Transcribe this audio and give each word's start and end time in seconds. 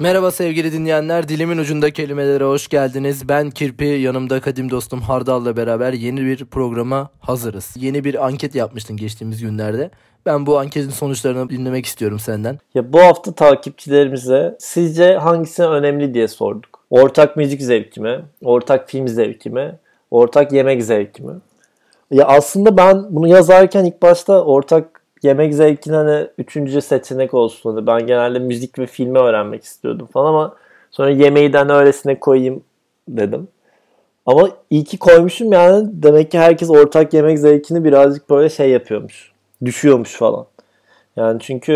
Merhaba 0.00 0.30
sevgili 0.30 0.72
dinleyenler. 0.72 1.28
Dilimin 1.28 1.58
ucunda 1.58 1.90
kelimelere 1.90 2.44
hoş 2.44 2.68
geldiniz. 2.68 3.28
Ben 3.28 3.50
Kirpi, 3.50 3.84
yanımda 3.84 4.40
kadim 4.40 4.70
dostum 4.70 5.00
Hardal'la 5.00 5.56
beraber 5.56 5.92
yeni 5.92 6.20
bir 6.20 6.44
programa 6.44 7.10
hazırız. 7.20 7.74
Yeni 7.76 8.04
bir 8.04 8.26
anket 8.26 8.54
yapmıştın 8.54 8.96
geçtiğimiz 8.96 9.40
günlerde. 9.40 9.90
Ben 10.26 10.46
bu 10.46 10.58
anketin 10.58 10.90
sonuçlarını 10.90 11.50
dinlemek 11.50 11.86
istiyorum 11.86 12.18
senden. 12.18 12.58
Ya 12.74 12.92
bu 12.92 13.00
hafta 13.00 13.32
takipçilerimize 13.32 14.56
sizce 14.58 15.14
hangisi 15.14 15.62
önemli 15.62 16.14
diye 16.14 16.28
sorduk. 16.28 16.80
Ortak 16.90 17.36
müzik 17.36 17.62
zevki 17.62 18.00
mi? 18.00 18.20
Ortak 18.44 18.90
film 18.90 19.08
zevki 19.08 19.50
mi? 19.50 19.78
Ortak 20.10 20.52
yemek 20.52 20.84
zevki 20.84 21.22
mi? 21.22 21.32
Ya 22.10 22.24
aslında 22.24 22.76
ben 22.76 23.06
bunu 23.10 23.28
yazarken 23.28 23.84
ilk 23.84 24.02
başta 24.02 24.44
ortak 24.44 25.02
yemek 25.22 25.54
zevkini 25.54 25.96
hani 25.96 26.26
üçüncü 26.38 26.80
seçenek 26.82 27.34
olsun. 27.34 27.74
Hani 27.74 27.86
ben 27.86 28.06
genelde 28.06 28.38
müzik 28.38 28.78
ve 28.78 28.86
filmi 28.86 29.18
öğrenmek 29.18 29.64
istiyordum 29.64 30.06
falan 30.06 30.26
ama 30.26 30.56
sonra 30.90 31.10
yemeği 31.10 31.52
de 31.52 31.58
hani 31.58 31.72
öylesine 31.72 32.20
koyayım 32.20 32.62
dedim. 33.08 33.48
Ama 34.26 34.50
iyi 34.70 34.84
ki 34.84 34.98
koymuşum 34.98 35.52
yani 35.52 35.88
demek 35.92 36.30
ki 36.30 36.38
herkes 36.38 36.70
ortak 36.70 37.14
yemek 37.14 37.38
zevkini 37.38 37.84
birazcık 37.84 38.30
böyle 38.30 38.48
şey 38.48 38.70
yapıyormuş. 38.70 39.32
Düşüyormuş 39.64 40.14
falan. 40.14 40.46
Yani 41.16 41.40
çünkü 41.40 41.72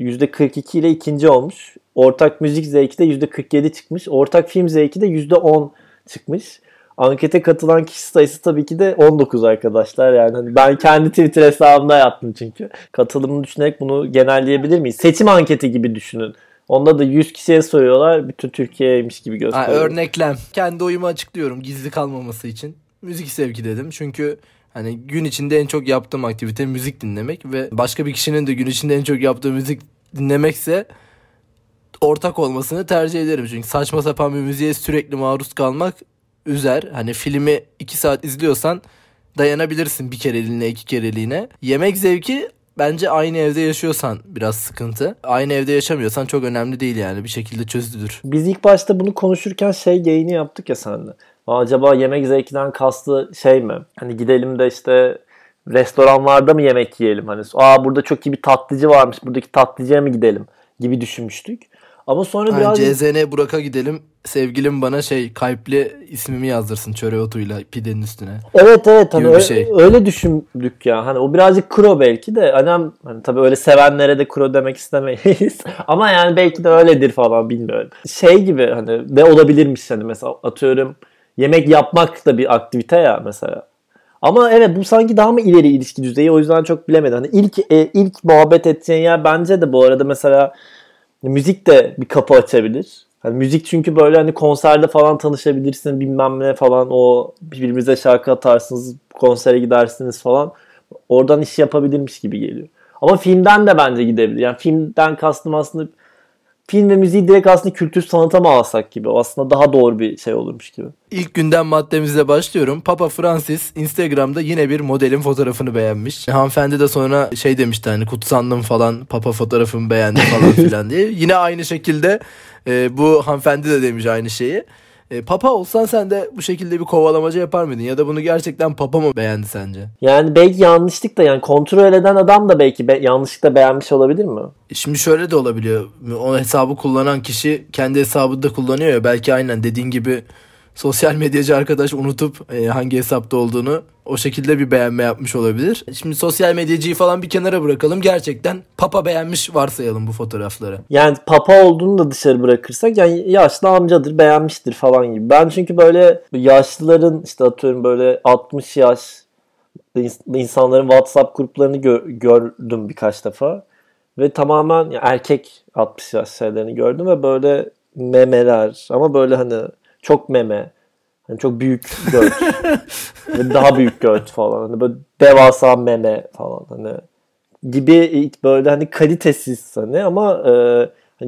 e, 0.00 0.04
%42 0.04 0.78
ile 0.78 0.90
ikinci 0.90 1.28
olmuş. 1.28 1.76
Ortak 1.94 2.40
müzik 2.40 2.66
zevki 2.66 2.98
de 2.98 3.04
%47 3.04 3.72
çıkmış. 3.72 4.08
Ortak 4.08 4.48
film 4.48 4.68
zevki 4.68 5.00
de 5.00 5.06
%10 5.06 5.70
çıkmış 6.06 6.60
ankete 7.00 7.42
katılan 7.42 7.84
kişi 7.84 8.02
sayısı 8.02 8.42
tabii 8.42 8.66
ki 8.66 8.78
de 8.78 8.94
19 8.94 9.44
arkadaşlar. 9.44 10.12
Yani 10.12 10.36
hani 10.36 10.54
ben 10.54 10.76
kendi 10.76 11.08
Twitter 11.08 11.42
hesabımda 11.42 11.98
yaptım 11.98 12.32
çünkü. 12.32 12.70
Katılımını 12.92 13.44
düşünerek 13.44 13.80
bunu 13.80 14.12
genelleyebilir 14.12 14.78
miyiz? 14.80 14.96
Seçim 14.96 15.28
anketi 15.28 15.70
gibi 15.70 15.94
düşünün. 15.94 16.34
Onda 16.68 16.98
da 16.98 17.04
100 17.04 17.32
kişiye 17.32 17.62
soruyorlar. 17.62 18.28
Bütün 18.28 18.48
Türkiye'ymiş 18.48 19.20
gibi 19.20 19.36
gösteriyor. 19.36 19.78
Ha, 19.78 19.84
örneklem. 19.84 20.36
Kendi 20.52 20.84
oyumu 20.84 21.06
açıklıyorum 21.06 21.62
gizli 21.62 21.90
kalmaması 21.90 22.48
için. 22.48 22.76
Müzik 23.02 23.28
sevki 23.28 23.64
dedim. 23.64 23.90
Çünkü 23.90 24.38
hani 24.74 24.98
gün 24.98 25.24
içinde 25.24 25.58
en 25.58 25.66
çok 25.66 25.88
yaptığım 25.88 26.24
aktivite 26.24 26.66
müzik 26.66 27.00
dinlemek 27.00 27.44
ve 27.44 27.68
başka 27.72 28.06
bir 28.06 28.12
kişinin 28.12 28.46
de 28.46 28.54
gün 28.54 28.66
içinde 28.66 28.96
en 28.96 29.02
çok 29.02 29.20
yaptığı 29.20 29.52
müzik 29.52 29.80
dinlemekse 30.16 30.86
ortak 32.00 32.38
olmasını 32.38 32.86
tercih 32.86 33.22
ederim. 33.22 33.46
Çünkü 33.50 33.68
saçma 33.68 34.02
sapan 34.02 34.34
bir 34.34 34.40
müziğe 34.40 34.74
sürekli 34.74 35.16
maruz 35.16 35.52
kalmak 35.52 35.94
üzer. 36.46 36.82
Hani 36.92 37.12
filmi 37.12 37.60
iki 37.78 37.96
saat 37.96 38.24
izliyorsan 38.24 38.82
dayanabilirsin 39.38 40.10
bir 40.10 40.18
kereliğine 40.18 40.68
iki 40.68 40.84
kereliğine. 40.84 41.48
Yemek 41.62 41.96
zevki 41.96 42.48
bence 42.78 43.10
aynı 43.10 43.38
evde 43.38 43.60
yaşıyorsan 43.60 44.18
biraz 44.24 44.56
sıkıntı. 44.56 45.16
Aynı 45.22 45.52
evde 45.52 45.72
yaşamıyorsan 45.72 46.26
çok 46.26 46.44
önemli 46.44 46.80
değil 46.80 46.96
yani 46.96 47.24
bir 47.24 47.28
şekilde 47.28 47.66
çözülür. 47.66 48.20
Biz 48.24 48.48
ilk 48.48 48.64
başta 48.64 49.00
bunu 49.00 49.14
konuşurken 49.14 49.70
şey 49.72 50.02
yayını 50.02 50.32
yaptık 50.32 50.68
ya 50.68 50.74
sende. 50.74 51.10
Acaba 51.46 51.94
yemek 51.94 52.26
zevkinden 52.26 52.72
kastı 52.72 53.30
şey 53.42 53.60
mi? 53.60 53.74
Hani 53.96 54.16
gidelim 54.16 54.58
de 54.58 54.66
işte 54.66 55.18
restoranlarda 55.68 56.54
mı 56.54 56.62
yemek 56.62 57.00
yiyelim? 57.00 57.28
Hani 57.28 57.42
aa 57.54 57.84
burada 57.84 58.02
çok 58.02 58.26
iyi 58.26 58.32
bir 58.32 58.42
tatlıcı 58.42 58.88
varmış 58.88 59.18
buradaki 59.24 59.52
tatlıcıya 59.52 60.00
mı 60.00 60.08
gidelim 60.08 60.46
gibi 60.80 61.00
düşünmüştük. 61.00 61.62
Ama 62.10 62.24
sonra 62.24 62.56
biraz... 62.56 62.78
CZN 62.78 63.32
Burak'a 63.32 63.60
gidelim. 63.60 64.02
Sevgilim 64.24 64.82
bana 64.82 65.02
şey 65.02 65.32
kalpli 65.32 66.06
ismimi 66.08 66.46
yazdırsın 66.46 66.92
çöreotuyla 66.92 67.58
pidenin 67.72 68.02
üstüne. 68.02 68.30
Evet 68.54 68.86
evet 68.86 69.14
hani 69.14 69.28
öyle, 69.28 69.40
şey. 69.40 69.68
öyle 69.78 70.06
düşündük 70.06 70.86
ya. 70.86 71.06
Hani 71.06 71.18
o 71.18 71.34
birazcık 71.34 71.70
kro 71.70 72.00
belki 72.00 72.34
de. 72.34 72.52
Annem 72.52 72.92
hani 73.04 73.22
tabii 73.22 73.40
öyle 73.40 73.56
sevenlere 73.56 74.18
de 74.18 74.28
kro 74.28 74.54
demek 74.54 74.76
istemeyiz. 74.76 75.58
Ama 75.86 76.10
yani 76.10 76.36
belki 76.36 76.64
de 76.64 76.68
öyledir 76.68 77.12
falan 77.12 77.50
bilmiyorum. 77.50 77.90
Şey 78.08 78.42
gibi 78.42 78.66
hani 78.66 79.16
de 79.16 79.24
olabilirmiş 79.24 79.90
hani 79.90 80.04
mesela 80.04 80.34
atıyorum 80.42 80.96
yemek 81.36 81.68
yapmak 81.68 82.26
da 82.26 82.38
bir 82.38 82.54
aktivite 82.54 82.96
ya 82.96 83.22
mesela. 83.24 83.66
Ama 84.22 84.50
evet 84.50 84.76
bu 84.76 84.84
sanki 84.84 85.16
daha 85.16 85.32
mı 85.32 85.40
ileri 85.40 85.68
ilişki 85.68 86.02
düzeyi 86.02 86.30
o 86.30 86.38
yüzden 86.38 86.62
çok 86.62 86.88
bilemedim. 86.88 87.14
Hani 87.14 87.28
ilk 87.32 87.58
e, 87.72 87.90
ilk 87.94 88.24
muhabbet 88.24 88.66
edeceğin 88.66 89.02
yer 89.02 89.24
bence 89.24 89.60
de 89.60 89.72
bu 89.72 89.84
arada 89.84 90.04
mesela 90.04 90.52
müzik 91.28 91.66
de 91.66 91.94
bir 91.98 92.06
kapı 92.06 92.34
açabilir. 92.34 93.06
Hani 93.20 93.36
müzik 93.36 93.66
çünkü 93.66 93.96
böyle 93.96 94.16
hani 94.16 94.34
konserde 94.34 94.86
falan 94.86 95.18
tanışabilirsin 95.18 96.00
bilmem 96.00 96.40
ne 96.40 96.54
falan 96.54 96.88
o 96.90 97.32
birbirimize 97.42 97.96
şarkı 97.96 98.32
atarsınız 98.32 98.96
konsere 99.14 99.58
gidersiniz 99.58 100.22
falan. 100.22 100.52
Oradan 101.08 101.42
iş 101.42 101.58
yapabilirmiş 101.58 102.20
gibi 102.20 102.40
geliyor. 102.40 102.68
Ama 103.02 103.16
filmden 103.16 103.66
de 103.66 103.78
bence 103.78 104.04
gidebilir. 104.04 104.40
Yani 104.40 104.56
filmden 104.58 105.16
kastım 105.16 105.54
aslında 105.54 105.88
film 106.70 106.90
ve 106.90 106.96
müziği 106.96 107.28
direkt 107.28 107.46
aslında 107.46 107.74
kültür 107.74 108.02
sanata 108.02 108.40
mı 108.40 108.48
alsak 108.48 108.90
gibi. 108.90 109.10
Aslında 109.10 109.50
daha 109.50 109.72
doğru 109.72 109.98
bir 109.98 110.16
şey 110.16 110.34
olurmuş 110.34 110.70
gibi. 110.70 110.86
İlk 111.10 111.34
günden 111.34 111.66
maddemizle 111.66 112.28
başlıyorum. 112.28 112.80
Papa 112.80 113.08
Francis 113.08 113.72
Instagram'da 113.76 114.40
yine 114.40 114.70
bir 114.70 114.80
modelin 114.80 115.20
fotoğrafını 115.20 115.74
beğenmiş. 115.74 116.28
Hanımefendi 116.28 116.80
de 116.80 116.88
sonra 116.88 117.30
şey 117.36 117.58
demişti 117.58 117.90
hani 117.90 118.06
kutsandım 118.06 118.62
falan 118.62 119.04
Papa 119.04 119.32
fotoğrafımı 119.32 119.90
beğendi 119.90 120.20
falan 120.20 120.52
filan 120.52 120.90
diye. 120.90 121.08
Yine 121.10 121.36
aynı 121.36 121.64
şekilde 121.64 122.20
e, 122.66 122.96
bu 122.96 123.22
hanımefendi 123.26 123.70
de 123.70 123.82
demiş 123.82 124.06
aynı 124.06 124.30
şeyi. 124.30 124.64
E, 125.10 125.22
papa 125.22 125.50
olsan 125.50 125.84
sen 125.84 126.10
de 126.10 126.30
bu 126.36 126.42
şekilde 126.42 126.80
bir 126.80 126.84
kovalamaca 126.84 127.40
yapar 127.40 127.64
mıydın? 127.64 127.82
Ya 127.82 127.98
da 127.98 128.06
bunu 128.06 128.20
gerçekten 128.20 128.74
Papa 128.74 129.00
mı 129.00 129.16
beğendi 129.16 129.46
sence? 129.46 129.88
Yani 130.00 130.34
belki 130.34 130.62
yanlışlık 130.62 131.18
da 131.18 131.22
yani 131.22 131.40
kontrol 131.40 131.92
eden 131.92 132.16
adam 132.16 132.48
da 132.48 132.58
belki 132.58 132.88
be, 132.88 132.98
yanlışlıkla 133.02 133.54
beğenmiş 133.54 133.92
olabilir 133.92 134.24
mi? 134.24 134.40
E, 134.70 134.74
şimdi 134.74 134.98
şöyle 134.98 135.30
de 135.30 135.36
olabiliyor. 135.36 135.86
O 136.20 136.38
hesabı 136.38 136.76
kullanan 136.76 137.22
kişi 137.22 137.66
kendi 137.72 138.00
hesabını 138.00 138.42
da 138.42 138.52
kullanıyor 138.52 138.92
ya. 138.92 139.04
Belki 139.04 139.34
aynen 139.34 139.62
dediğin 139.62 139.90
gibi 139.90 140.24
sosyal 140.74 141.14
medyacı 141.14 141.56
arkadaş 141.56 141.92
unutup 141.92 142.52
e, 142.54 142.66
hangi 142.66 142.96
hesapta 142.96 143.36
olduğunu 143.36 143.82
o 144.04 144.16
şekilde 144.16 144.58
bir 144.58 144.70
beğenme 144.70 145.02
yapmış 145.02 145.36
olabilir. 145.36 145.84
Şimdi 145.92 146.14
sosyal 146.14 146.54
medyacıyı 146.54 146.94
falan 146.94 147.22
bir 147.22 147.28
kenara 147.28 147.62
bırakalım. 147.62 148.00
Gerçekten 148.00 148.62
Papa 148.80 149.04
beğenmiş 149.04 149.54
varsayalım 149.54 150.06
bu 150.06 150.12
fotoğrafları. 150.12 150.78
Yani 150.90 151.16
Papa 151.26 151.62
olduğunu 151.64 151.98
da 151.98 152.10
dışarı 152.10 152.42
bırakırsak 152.42 152.96
yani 152.96 153.30
yaşlı 153.30 153.68
amcadır 153.68 154.18
beğenmiştir 154.18 154.72
falan 154.72 155.14
gibi. 155.14 155.30
Ben 155.30 155.48
çünkü 155.48 155.76
böyle 155.76 156.22
yaşlıların 156.32 157.22
işte 157.24 157.44
atıyorum 157.44 157.84
böyle 157.84 158.20
60 158.24 158.76
yaş 158.76 159.22
insanların 160.34 160.88
WhatsApp 160.88 161.36
gruplarını 161.36 161.76
gö- 161.76 162.18
gördüm 162.18 162.88
birkaç 162.88 163.24
defa. 163.24 163.62
Ve 164.18 164.30
tamamen 164.30 164.84
yani 164.84 164.98
erkek 165.02 165.64
60 165.74 166.14
yaş 166.14 166.28
şeylerini 166.28 166.74
gördüm 166.74 167.06
ve 167.06 167.22
böyle 167.22 167.70
memeler 167.94 168.88
ama 168.90 169.14
böyle 169.14 169.36
hani 169.36 169.62
çok 170.02 170.28
meme. 170.28 170.70
Hani 171.26 171.38
çok 171.38 171.60
büyük 171.60 171.96
göt. 172.12 172.32
daha 173.54 173.76
büyük 173.76 174.00
göt 174.00 174.30
falan. 174.30 174.68
Hani 174.68 174.80
böyle 174.80 174.94
devasa 175.20 175.76
meme 175.76 176.26
falan. 176.36 176.66
Hani 176.68 176.92
gibi 177.70 178.30
böyle 178.44 178.70
hani 178.70 178.90
kalitesiz 178.90 179.76
hani 179.76 180.02
ama 180.02 180.42
e, 180.48 180.52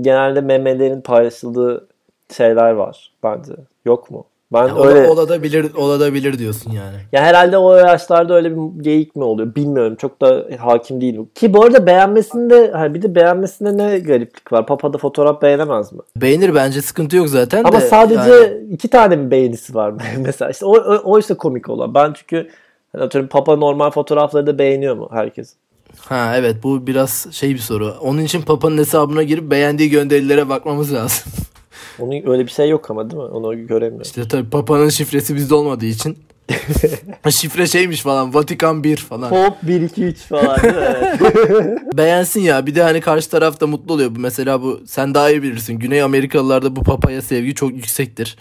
genelde 0.01 0.41
memelerin 0.41 1.01
paylaşıldığı 1.01 1.89
şeyler 2.37 2.71
var 2.71 3.13
bence. 3.23 3.53
Yok 3.85 4.11
mu? 4.11 4.25
Ben 4.53 4.69
ya 4.69 4.83
öyle 4.83 5.09
olabilir 5.09 5.75
olabilir 5.75 6.39
diyorsun 6.39 6.73
yani. 6.73 6.97
Ya 7.13 7.23
herhalde 7.23 7.59
o 7.59 7.75
yaşlarda 7.75 8.35
öyle 8.35 8.57
bir 8.57 8.83
geyik 8.83 9.17
mi 9.17 9.25
oluyor 9.25 9.55
bilmiyorum. 9.55 9.97
Çok 9.97 10.21
da 10.21 10.45
hakim 10.59 11.01
değilim. 11.01 11.29
Ki 11.35 11.55
bu 11.55 11.65
arada 11.65 11.87
beğenmesinde 11.87 12.71
hani 12.71 12.95
bir 12.95 13.03
de 13.03 13.15
beğenmesinde 13.15 13.77
ne 13.77 13.99
gariplik 13.99 14.53
var? 14.53 14.67
Papa 14.67 14.93
da 14.93 14.99
fotoğraf 14.99 15.43
beğenemez 15.43 15.93
mi? 15.93 16.01
Beğenir 16.17 16.55
bence 16.55 16.83
sıkıntı 16.83 17.17
yok 17.17 17.29
zaten 17.29 17.65
Ama 17.65 17.81
de, 17.81 17.87
sadece 17.87 18.31
yani... 18.31 18.65
iki 18.71 18.89
tane 18.89 19.17
mi 19.17 19.31
beğenisi 19.31 19.75
var 19.75 19.95
mesela? 20.19 20.51
İşte 20.51 20.67
o, 20.67 20.77
o, 20.77 20.97
o 21.05 21.19
işte 21.19 21.35
komik 21.35 21.69
olan. 21.69 21.95
Ben 21.95 22.13
çünkü 22.13 22.49
hani 22.93 23.05
atıyorum 23.05 23.29
Papa 23.29 23.57
normal 23.57 23.91
fotoğrafları 23.91 24.47
da 24.47 24.59
beğeniyor 24.59 24.97
mu 24.97 25.09
herkes? 25.13 25.55
Ha 25.99 26.35
evet 26.37 26.63
bu 26.63 26.87
biraz 26.87 27.27
şey 27.33 27.55
bir 27.55 27.59
soru. 27.59 27.95
Onun 28.01 28.23
için 28.23 28.43
Papa'nın 28.43 28.79
hesabına 28.79 29.23
girip 29.23 29.51
beğendiği 29.51 29.91
gönderilere 29.91 30.49
bakmamız 30.49 30.93
lazım. 30.95 31.33
Onun 31.99 32.31
öyle 32.31 32.47
bir 32.47 32.51
şey 32.51 32.69
yok 32.69 32.91
ama 32.91 33.11
değil 33.11 33.23
mi? 33.23 33.29
Onu 33.29 33.67
göremiyorum. 33.67 34.03
İşte 34.03 34.29
tabii 34.29 34.51
Papa'nın 34.51 34.89
şifresi 34.89 35.37
bizde 35.37 35.55
olmadığı 35.55 35.87
için. 35.87 36.19
Şifre 37.31 37.67
şeymiş 37.67 38.01
falan 38.01 38.35
Vatikan 38.35 38.85
1 38.85 38.97
falan. 38.97 39.31
Pop 39.31 39.55
1 39.63 39.81
2 39.81 40.05
3 40.05 40.19
falan 40.19 40.59
Beğensin 41.95 42.41
ya. 42.41 42.67
Bir 42.67 42.75
de 42.75 42.83
hani 42.83 43.01
karşı 43.01 43.31
taraf 43.31 43.61
da 43.61 43.67
mutlu 43.67 43.95
oluyor. 43.95 44.11
Mesela 44.17 44.63
bu 44.63 44.81
sen 44.87 45.15
daha 45.15 45.31
iyi 45.31 45.43
bilirsin. 45.43 45.79
Güney 45.79 46.03
Amerikalılarda 46.03 46.77
bu 46.77 46.83
papaya 46.83 47.23
sevgi 47.23 47.55
çok 47.55 47.73
yüksektir 47.73 48.37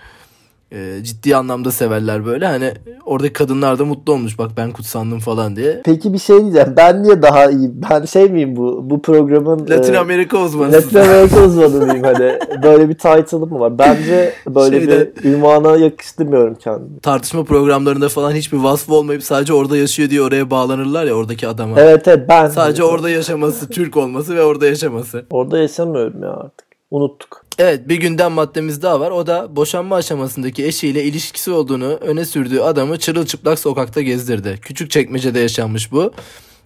e, 0.71 1.03
ciddi 1.03 1.35
anlamda 1.35 1.71
severler 1.71 2.25
böyle. 2.25 2.47
Hani 2.47 2.73
orada 3.05 3.33
kadınlar 3.33 3.79
da 3.79 3.85
mutlu 3.85 4.13
olmuş 4.13 4.39
bak 4.39 4.51
ben 4.57 4.71
kutsandım 4.71 5.19
falan 5.19 5.55
diye. 5.55 5.81
Peki 5.85 6.13
bir 6.13 6.17
şey 6.17 6.41
diyeceğim. 6.41 6.73
Ben 6.77 7.03
niye 7.03 7.21
daha 7.21 7.51
iyi? 7.51 7.71
Ben 7.73 8.05
şey 8.05 8.29
miyim 8.29 8.55
bu 8.55 8.89
bu 8.89 9.01
programın 9.01 9.67
Latin 9.69 9.93
e, 9.93 9.97
Amerika 9.97 10.37
uzmanı. 10.37 10.71
Latin 10.71 10.99
Amerika 10.99 11.43
uzmanı 11.43 11.85
mıyım 11.85 12.03
hani? 12.03 12.39
Böyle 12.63 12.89
bir 12.89 12.93
title'ım 12.93 13.49
mı 13.49 13.59
var? 13.59 13.79
Bence 13.79 14.33
böyle 14.55 14.79
Şeyde, 14.79 15.15
bir 15.15 15.23
ünvana 15.23 15.77
yakıştırmıyorum 15.77 16.55
kendimi. 16.55 16.99
Tartışma 16.99 17.43
programlarında 17.43 18.09
falan 18.09 18.31
hiçbir 18.31 18.57
vasfı 18.57 18.95
olmayıp 18.95 19.23
sadece 19.23 19.53
orada 19.53 19.77
yaşıyor 19.77 20.09
diye 20.09 20.21
oraya 20.21 20.51
bağlanırlar 20.51 21.05
ya 21.05 21.13
oradaki 21.13 21.47
adama. 21.47 21.79
Evet 21.79 22.07
evet 22.07 22.29
ben. 22.29 22.47
Sadece 22.47 22.83
orada 22.83 23.09
yaşaması, 23.09 23.69
Türk 23.69 23.97
olması 23.97 24.35
ve 24.35 24.43
orada 24.43 24.67
yaşaması. 24.67 25.25
Orada 25.29 25.57
yaşamıyorum 25.57 26.23
ya 26.23 26.29
artık. 26.29 26.70
Unuttuk. 26.91 27.45
Evet 27.59 27.89
bir 27.89 27.95
gündem 27.95 28.31
maddemiz 28.31 28.81
daha 28.81 28.99
var. 28.99 29.11
O 29.11 29.27
da 29.27 29.55
boşanma 29.55 29.95
aşamasındaki 29.95 30.65
eşiyle 30.65 31.03
ilişkisi 31.03 31.51
olduğunu 31.51 31.93
öne 31.93 32.25
sürdüğü 32.25 32.59
adamı 32.59 32.99
çırılçıplak 32.99 33.59
sokakta 33.59 34.01
gezdirdi. 34.01 34.59
Küçük 34.61 34.91
çekmecede 34.91 35.39
yaşanmış 35.39 35.91
bu. 35.91 36.11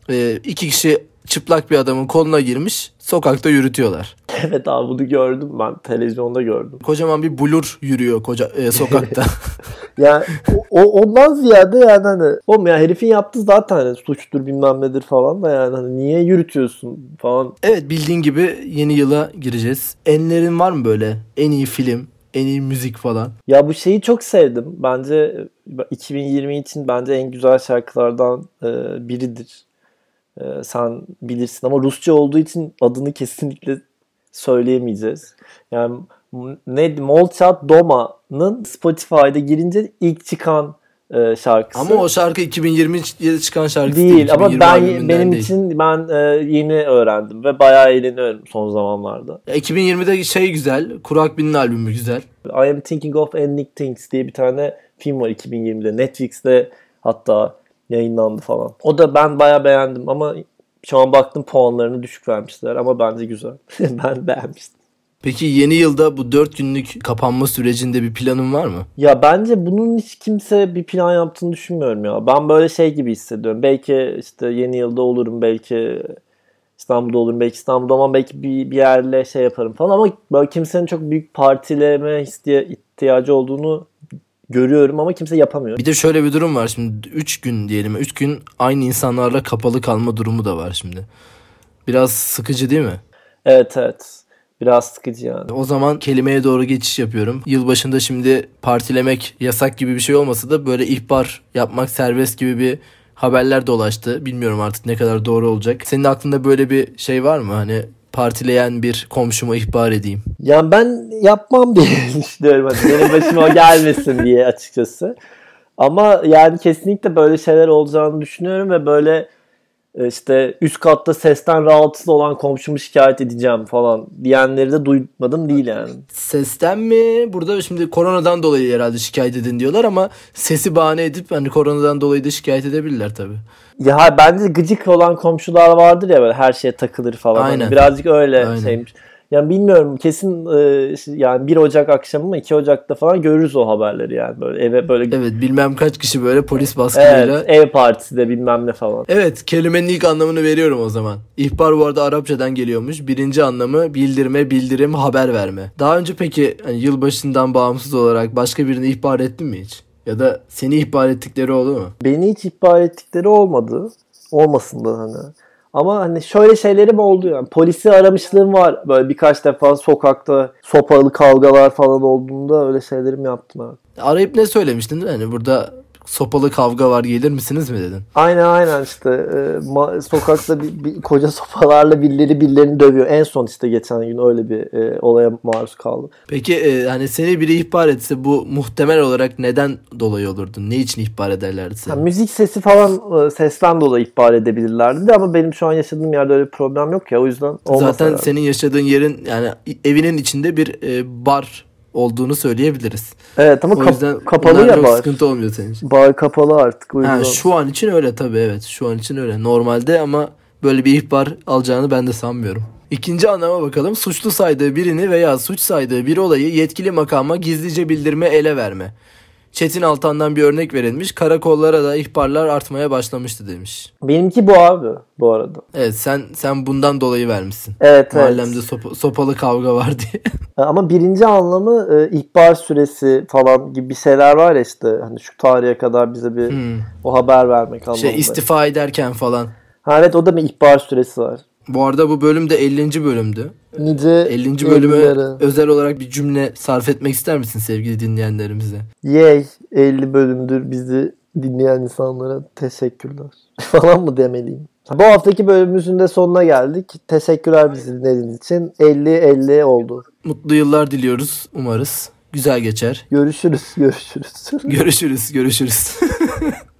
Ee, 0.10 0.39
iki 0.44 0.69
kişi 0.69 1.04
çıplak 1.27 1.72
bir 1.72 1.77
adamın 1.77 2.07
koluna 2.07 2.39
girmiş 2.39 2.92
sokakta 3.00 3.50
yürütüyorlar. 3.50 4.16
Evet 4.50 4.68
abi 4.68 4.88
bunu 4.88 5.10
gördüm 5.10 5.50
ben 5.60 5.77
televizyonda 5.77 6.42
gördüm. 6.42 6.80
Kocaman 6.83 7.24
bir 7.24 7.38
blur 7.38 7.78
yürüyor 7.81 8.24
koca 8.24 8.45
e, 8.45 8.71
sokakta. 8.71 9.24
yani 9.98 10.24
o, 10.69 10.83
ondan 10.83 11.33
ziyade 11.33 11.77
yani 11.77 12.03
hani 12.03 12.38
oğlum 12.47 12.67
ya 12.67 12.77
herifin 12.77 13.07
yaptığı 13.07 13.41
zaten 13.41 13.75
hani 13.75 13.95
suçtur 13.95 14.45
bilmem 14.45 14.81
nedir 14.81 15.01
falan 15.01 15.44
da 15.44 15.51
yani 15.51 15.75
hani 15.75 15.97
niye 15.97 16.19
yürütüyorsun 16.19 17.09
falan. 17.19 17.53
Evet 17.63 17.89
bildiğin 17.89 18.21
gibi 18.21 18.59
yeni 18.65 18.94
yıla 18.94 19.31
gireceğiz. 19.41 19.95
Enlerin 20.06 20.59
var 20.59 20.71
mı 20.71 20.85
böyle 20.85 21.17
en 21.38 21.51
iyi 21.51 21.65
film, 21.65 22.07
en 22.33 22.45
iyi 22.45 22.62
müzik 22.62 22.97
falan? 22.97 23.31
Ya 23.47 23.67
bu 23.67 23.73
şeyi 23.73 24.01
çok 24.01 24.23
sevdim. 24.23 24.65
Bence 24.77 25.47
2020 25.91 26.57
için 26.57 26.88
bence 26.88 27.13
en 27.13 27.31
güzel 27.31 27.59
şarkılardan 27.59 28.45
e, 28.63 28.68
biridir. 29.09 29.65
E, 30.41 30.63
sen 30.63 31.01
bilirsin 31.21 31.68
ama 31.68 31.77
Rusça 31.83 32.13
olduğu 32.13 32.39
için 32.39 32.73
adını 32.81 33.13
kesinlikle 33.13 33.81
söyleyemeyeceğiz. 34.31 35.35
Yani 35.71 36.00
ne 36.68 36.95
Molchat 37.00 37.69
Doma'nın 37.69 38.63
Spotify'da 38.63 39.39
girince 39.39 39.92
ilk 40.01 40.25
çıkan 40.25 40.75
e, 41.12 41.36
şarkısı. 41.36 41.80
Ama 41.80 42.01
o 42.01 42.10
şarkı 42.10 42.42
2020'de 42.42 43.39
çıkan 43.39 43.68
şarkı 43.68 43.95
değil. 43.95 44.13
değil 44.13 44.33
ama 44.33 44.60
ben 44.60 45.10
benim 45.10 45.31
değil. 45.31 45.44
için 45.44 45.80
ben 45.80 46.07
e, 46.10 46.18
yeni 46.57 46.83
öğrendim 46.83 47.44
ve 47.44 47.60
bayağı 47.60 47.92
eğleniyorum 47.92 48.42
son 48.48 48.69
zamanlarda. 48.69 49.42
Ya 49.48 49.56
2020'de 49.56 50.24
şey 50.24 50.51
güzel. 50.51 51.01
Kurak 51.01 51.38
Bin'in 51.38 51.54
albümü 51.54 51.92
güzel. 51.92 52.22
I 52.45 52.69
am 52.69 52.81
thinking 52.81 53.16
of 53.16 53.36
ending 53.36 53.68
things 53.75 54.12
diye 54.12 54.28
bir 54.28 54.33
tane 54.33 54.78
film 54.98 55.21
var 55.21 55.30
2020'de. 55.30 55.98
Netflix'te 55.98 56.69
hatta 57.01 57.56
yayınlandı 57.89 58.42
falan. 58.42 58.71
O 58.83 58.98
da 58.98 59.13
ben 59.13 59.39
bayağı 59.39 59.63
beğendim 59.63 60.10
ama 60.10 60.36
şu 60.83 61.00
an 61.00 61.12
baktım 61.12 61.44
puanlarını 61.44 62.04
düşük 62.04 62.28
vermişler 62.28 62.75
ama 62.75 63.00
bence 63.00 63.25
güzel. 63.25 63.54
ben 63.80 64.28
beğenmiştim. 64.28 64.84
Peki 65.25 65.45
yeni 65.45 65.74
yılda 65.74 66.18
bu 66.18 66.31
4 66.31 66.57
günlük 66.57 67.04
kapanma 67.04 67.48
sürecinde 67.48 68.04
bir 68.04 68.13
planın 68.13 68.54
var 68.54 68.66
mı? 68.66 68.86
Ya 68.98 69.22
bence 69.22 69.66
bunun 69.66 69.98
hiç 69.98 70.16
kimse 70.16 70.75
bir 70.75 70.83
plan 70.83 71.13
yaptığını 71.13 71.51
düşünmüyorum 71.51 72.06
ya. 72.06 72.27
Ben 72.27 72.50
böyle 72.50 72.69
şey 72.69 72.94
gibi 72.94 73.12
hissediyorum. 73.12 73.63
Belki 73.63 74.18
işte 74.19 74.48
yeni 74.48 74.77
yılda 74.77 75.01
olurum, 75.01 75.42
belki 75.42 76.04
İstanbul'da 76.77 77.18
olurum, 77.18 77.39
belki 77.39 77.56
İstanbul'da 77.56 77.94
ama 77.94 78.13
belki 78.13 78.44
bir, 78.44 78.72
bir 78.72 78.75
yerle 78.75 79.25
şey 79.25 79.44
yaparım 79.44 79.74
falan 79.74 79.89
ama 79.89 80.13
böyle 80.31 80.50
kimsenin 80.50 80.86
çok 80.86 81.01
büyük 81.01 81.33
partileme 81.33 82.24
ihtiyacı 82.24 83.33
olduğunu 83.33 83.88
görüyorum 84.50 85.00
ama 85.00 85.13
kimse 85.13 85.38
yapamıyor. 85.38 85.78
Bir 85.78 85.86
de 85.86 85.94
şöyle 85.94 86.24
bir 86.24 86.33
durum 86.33 86.56
var 86.56 86.68
şimdi 86.68 87.07
3 87.07 87.42
gün 87.42 87.69
diyelim 87.69 87.95
3 87.95 88.13
gün 88.13 88.39
aynı 88.60 88.83
insanlarla 88.83 89.44
kapalı 89.44 89.81
kalma 89.81 90.18
durumu 90.18 90.45
da 90.45 90.57
var 90.57 90.71
şimdi. 90.71 91.06
Biraz 91.88 92.12
sıkıcı 92.12 92.69
değil 92.69 92.81
mi? 92.81 93.00
Evet 93.45 93.78
evet. 93.78 94.25
Biraz 94.62 94.86
sıkıcı 94.86 95.25
yani. 95.25 95.52
O 95.52 95.63
zaman 95.63 96.00
kelimeye 96.00 96.44
doğru 96.44 96.63
geçiş 96.63 97.00
yapıyorum. 97.00 97.42
Yılbaşında 97.46 98.00
şimdi 98.00 98.50
partilemek 98.62 99.36
yasak 99.40 99.78
gibi 99.78 99.96
bir 99.96 100.00
şey 100.00 100.16
olmasa 100.16 100.50
da 100.50 100.66
böyle 100.66 100.88
ihbar 100.88 101.42
yapmak 101.54 101.90
serbest 101.90 102.40
gibi 102.40 102.60
bir 102.60 102.80
haberler 103.16 103.68
dolaştı. 103.68 104.25
Bilmiyorum 104.25 104.62
artık 104.62 104.86
ne 104.86 104.96
kadar 104.96 105.25
doğru 105.25 105.50
olacak. 105.50 105.81
Senin 105.86 106.04
aklında 106.04 106.44
böyle 106.44 106.69
bir 106.69 106.98
şey 106.98 107.24
var 107.24 107.40
mı? 107.40 107.54
Hani 107.54 107.81
partileyen 108.13 108.84
bir 108.84 109.07
komşuma 109.10 109.56
ihbar 109.56 109.92
edeyim. 109.92 110.24
Yani 110.40 110.72
ben 110.72 111.12
yapmam 111.22 111.75
diye 111.75 111.86
düşünüyorum. 112.16 112.69
Hani 112.74 112.94
benim 112.94 113.13
başıma 113.13 113.50
gelmesin 113.50 114.25
diye 114.25 114.46
açıkçası. 114.46 115.16
Ama 115.78 116.22
yani 116.25 116.57
kesinlikle 116.57 117.16
böyle 117.16 117.38
şeyler 117.38 117.68
olacağını 117.68 118.22
düşünüyorum 118.22 118.69
ve 118.69 118.86
böyle 118.86 119.30
işte 120.07 120.57
üst 120.62 120.80
katta 120.80 121.13
sesten 121.13 121.65
rahatsız 121.65 122.09
olan 122.09 122.38
komşumu 122.38 122.80
şikayet 122.80 123.21
edeceğim 123.21 123.65
falan 123.65 124.07
diyenleri 124.24 124.71
de 124.71 124.86
duymadım 124.86 125.50
değil 125.50 125.68
yani. 125.68 125.89
Sesten 126.12 126.80
mi? 126.80 127.33
Burada 127.33 127.62
şimdi 127.62 127.89
koronadan 127.89 128.44
dolayı 128.44 128.75
herhalde 128.75 128.97
şikayet 128.97 129.36
edin 129.36 129.59
diyorlar 129.59 129.86
ama 129.86 130.09
sesi 130.33 130.75
bahane 130.75 131.03
edip 131.03 131.31
hani 131.31 131.50
koronadan 131.50 132.01
dolayı 132.01 132.24
da 132.24 132.31
şikayet 132.31 132.65
edebilirler 132.65 133.15
tabii. 133.15 133.38
Ya 133.80 134.15
bence 134.18 134.47
gıcık 134.47 134.88
olan 134.88 135.15
komşular 135.15 135.69
vardır 135.69 136.09
ya 136.09 136.21
böyle 136.21 136.33
her 136.33 136.53
şeye 136.53 136.71
takılır 136.71 137.13
falan. 137.13 137.42
Aynen. 137.42 137.59
Hani 137.59 137.71
birazcık 137.71 138.06
öyle 138.06 138.47
Aynen. 138.47 138.59
şeymiş. 138.59 138.94
Yani 139.35 139.49
bilmiyorum 139.49 139.97
kesin 139.97 140.45
e, 140.45 140.95
yani 141.07 141.47
1 141.47 141.57
Ocak 141.57 141.89
akşamı 141.89 142.25
mı 142.25 142.37
2 142.37 142.55
Ocak'ta 142.55 142.95
falan 142.95 143.21
görürüz 143.21 143.55
o 143.55 143.67
haberleri 143.67 144.13
yani 144.13 144.41
böyle 144.41 144.63
eve 144.63 144.87
böyle. 144.87 145.15
Evet 145.15 145.33
bilmem 145.41 145.75
kaç 145.75 145.97
kişi 145.97 146.23
böyle 146.23 146.41
polis 146.41 146.77
baskıyla. 146.77 147.17
Evet 147.17 147.43
ev 147.47 147.69
partisi 147.69 148.17
de 148.17 148.29
bilmem 148.29 148.67
ne 148.67 148.73
falan. 148.73 149.05
Evet 149.07 149.45
kelimenin 149.45 149.87
ilk 149.87 150.03
anlamını 150.03 150.43
veriyorum 150.43 150.81
o 150.81 150.89
zaman. 150.89 151.17
İhbar 151.37 151.77
bu 151.77 151.85
arada 151.85 152.03
Arapçadan 152.03 152.55
geliyormuş. 152.55 153.07
Birinci 153.07 153.43
anlamı 153.43 153.93
bildirme, 153.93 154.51
bildirim, 154.51 154.93
haber 154.93 155.33
verme. 155.33 155.71
Daha 155.79 155.97
önce 155.97 156.13
peki 156.17 156.57
hani 156.63 156.77
yılbaşından 156.77 157.53
bağımsız 157.53 157.93
olarak 157.93 158.35
başka 158.35 158.67
birini 158.67 158.87
ihbar 158.87 159.19
ettin 159.19 159.47
mi 159.47 159.61
hiç? 159.61 159.83
Ya 160.05 160.19
da 160.19 160.39
seni 160.47 160.75
ihbar 160.75 161.09
ettikleri 161.09 161.51
oldu 161.51 161.79
mu? 161.79 161.85
Beni 162.03 162.29
hiç 162.31 162.45
ihbar 162.45 162.81
ettikleri 162.81 163.27
olmadı. 163.27 163.91
Olmasın 164.31 164.85
da 164.85 164.97
hani. 164.97 165.17
Ama 165.75 166.00
hani 166.00 166.22
şöyle 166.22 166.56
şeylerim 166.56 167.00
oldu 167.00 167.27
yani. 167.27 167.48
Polisi 167.48 167.92
aramışlığım 167.92 168.54
var. 168.54 168.88
Böyle 168.88 169.10
birkaç 169.10 169.45
defa 169.45 169.75
sokakta 169.75 170.51
sopalı 170.62 171.12
kavgalar 171.12 171.69
falan 171.69 172.01
olduğunda 172.01 172.68
öyle 172.68 172.81
şeylerim 172.81 173.25
yaptım 173.25 173.62
abi. 173.62 173.77
Arayıp 174.01 174.36
ne 174.36 174.45
söylemiştin 174.45 174.95
değil 175.01 175.12
mi? 175.12 175.22
Hani 175.22 175.31
burada 175.31 175.74
sopalı 176.06 176.52
kavga 176.52 176.90
var 176.90 177.04
gelir 177.04 177.31
misiniz 177.31 177.69
mi 177.69 177.80
dedin? 177.80 178.02
Aynen 178.16 178.46
aynen 178.46 178.84
işte 178.84 179.10
e, 179.10 180.02
sokakta 180.02 180.62
bir, 180.62 180.84
bir, 180.84 181.02
koca 181.02 181.28
sopalarla 181.28 182.02
birileri 182.02 182.42
birilerini 182.42 182.80
dövüyor. 182.80 183.07
En 183.07 183.24
son 183.24 183.46
işte 183.46 183.69
geçen 183.69 184.02
gün 184.02 184.28
öyle 184.28 184.50
bir 184.50 184.74
e, 184.74 185.00
olaya 185.02 185.31
maruz 185.44 185.75
kaldı. 185.75 186.10
Peki 186.28 186.56
e, 186.56 186.88
hani 186.88 187.07
seni 187.07 187.40
biri 187.40 187.54
ihbar 187.54 187.88
etse 187.88 188.24
bu 188.24 188.46
muhtemel 188.46 189.00
olarak 189.00 189.40
neden 189.40 189.78
dolayı 190.00 190.30
olurdu? 190.30 190.57
Ne 190.60 190.75
için 190.75 191.02
ihbar 191.02 191.30
ederlerdi 191.30 191.76
seni? 191.76 191.92
Yani 191.92 192.04
müzik 192.04 192.30
sesi 192.30 192.62
falan 192.62 192.92
e, 193.26 193.30
sesten 193.30 193.81
dolayı 193.81 194.06
ihbar 194.06 194.33
edebilirlerdi 194.33 195.14
ama 195.14 195.33
benim 195.33 195.54
şu 195.54 195.68
an 195.68 195.74
yaşadığım 195.74 196.14
yerde 196.14 196.33
öyle 196.33 196.45
bir 196.45 196.52
problem 196.52 196.92
yok 196.92 197.12
ya 197.12 197.21
o 197.21 197.26
yüzden 197.26 197.57
Zaten 197.66 198.06
herhalde. 198.06 198.21
senin 198.21 198.42
yaşadığın 198.42 198.80
yerin 198.80 199.26
yani 199.30 199.50
evinin 199.85 200.18
içinde 200.18 200.57
bir 200.57 200.83
e, 200.83 201.26
bar 201.26 201.66
olduğunu 201.95 202.35
söyleyebiliriz. 202.35 203.14
Evet 203.37 203.66
ama 203.66 203.75
o 203.75 203.85
yüzden 203.85 204.19
kapalı 204.19 204.68
ya 204.68 204.83
bar. 204.83 204.97
sıkıntı 204.97 205.25
olmuyor 205.25 205.52
senin 205.52 205.73
için. 205.73 205.92
Bar 205.92 206.16
kapalı 206.16 206.56
artık. 206.56 206.95
O 206.95 206.99
yüzden. 206.99 207.18
Ha, 207.18 207.23
şu 207.23 207.54
an 207.54 207.69
için 207.69 207.92
öyle 207.92 208.16
tabii 208.16 208.37
evet. 208.37 208.64
Şu 208.64 208.87
an 208.87 208.97
için 208.97 209.18
öyle. 209.18 209.44
Normalde 209.44 209.99
ama 209.99 210.30
böyle 210.64 210.85
bir 210.85 210.94
ihbar 211.04 211.35
alacağını 211.47 211.92
ben 211.92 212.07
de 212.07 212.14
sanmıyorum. 212.14 212.64
İkinci 212.92 213.30
anlama 213.30 213.61
bakalım. 213.61 213.95
Suçlu 213.95 214.31
saydığı 214.31 214.75
birini 214.75 215.11
veya 215.11 215.37
suç 215.37 215.59
saydığı 215.59 216.06
bir 216.06 216.18
olayı 216.18 216.54
yetkili 216.54 216.92
makama 216.92 217.35
gizlice 217.35 217.90
bildirme 217.90 218.28
ele 218.28 218.57
verme. 218.57 218.94
Çetin 219.56 219.81
Altan'dan 219.81 220.35
bir 220.35 220.44
örnek 220.44 220.74
verilmiş. 220.74 221.12
Karakollara 221.12 221.83
da 221.83 221.95
ihbarlar 221.95 222.47
artmaya 222.47 222.92
başlamıştı 222.92 223.47
demiş. 223.47 223.94
Benimki 224.04 224.47
bu 224.47 224.54
abi 224.54 224.88
bu 225.19 225.33
arada. 225.33 225.59
Evet 225.74 225.95
sen 225.95 226.21
sen 226.33 226.66
bundan 226.66 227.02
dolayı 227.02 227.28
vermişsin. 227.28 227.76
Evet 227.81 228.14
Mahallemde 228.14 228.56
evet. 228.56 228.64
Sopa, 228.64 228.95
sopalı 228.95 229.35
kavga 229.35 229.76
var 229.76 230.00
diye. 230.00 230.24
Ama 230.57 230.90
birinci 230.90 231.26
anlamı 231.26 231.88
e, 231.94 232.18
ihbar 232.18 232.56
süresi 232.56 233.26
falan 233.30 233.74
gibi 233.74 233.90
bir 233.90 233.95
şeyler 233.95 234.35
var 234.35 234.56
ya 234.56 234.62
işte. 234.62 234.88
Hani 235.02 235.19
şu 235.19 235.38
tarihe 235.38 235.78
kadar 235.78 236.14
bize 236.14 236.35
bir 236.35 236.50
hmm. 236.50 236.80
o 237.04 237.14
haber 237.14 237.50
vermek 237.50 237.83
şey, 237.83 237.92
anlamında. 237.92 238.12
Şey 238.12 238.19
istifa 238.19 238.66
ederken 238.66 239.14
falan. 239.14 239.47
Ha 239.81 240.00
evet 240.00 240.16
o 240.16 240.26
da 240.26 240.38
bir 240.38 240.44
ihbar 240.44 240.80
süresi 240.80 241.21
var. 241.21 241.40
Bu 241.68 241.86
arada 241.86 242.10
bu 242.10 242.22
bölüm 242.22 242.50
de 242.50 242.56
50. 242.56 243.04
bölümdü. 243.04 243.52
Nice 243.80 244.10
50. 244.10 244.69
bölüme 244.69 244.95
özel 245.40 245.68
olarak 245.68 246.00
bir 246.00 246.10
cümle 246.10 246.52
sarf 246.56 246.90
etmek 246.90 247.14
ister 247.14 247.38
misin 247.38 247.60
sevgili 247.60 248.00
dinleyenlerimize? 248.00 248.78
Yay 249.04 249.45
50 249.72 250.14
bölümdür 250.14 250.72
bizi 250.72 251.16
dinleyen 251.42 251.81
insanlara 251.81 252.44
teşekkürler. 252.56 253.28
Falan 253.62 254.02
mı 254.02 254.18
demeliyim? 254.18 254.68
Bu 254.94 255.04
haftaki 255.04 255.48
bölümümüzün 255.48 256.00
de 256.00 256.07
sonuna 256.07 256.44
geldik. 256.44 256.94
Teşekkürler 257.07 257.74
bizi 257.74 257.94
dinlediğiniz 257.94 258.36
için. 258.36 258.74
50-50 258.80 259.64
oldu. 259.64 260.04
Mutlu 260.24 260.56
yıllar 260.56 260.92
diliyoruz 260.92 261.50
umarız. 261.54 262.10
Güzel 262.31 262.60
geçer. 262.60 263.07
Görüşürüz, 263.12 263.64
görüşürüz. 263.78 264.52
görüşürüz, 264.64 265.31
görüşürüz. 265.31 266.00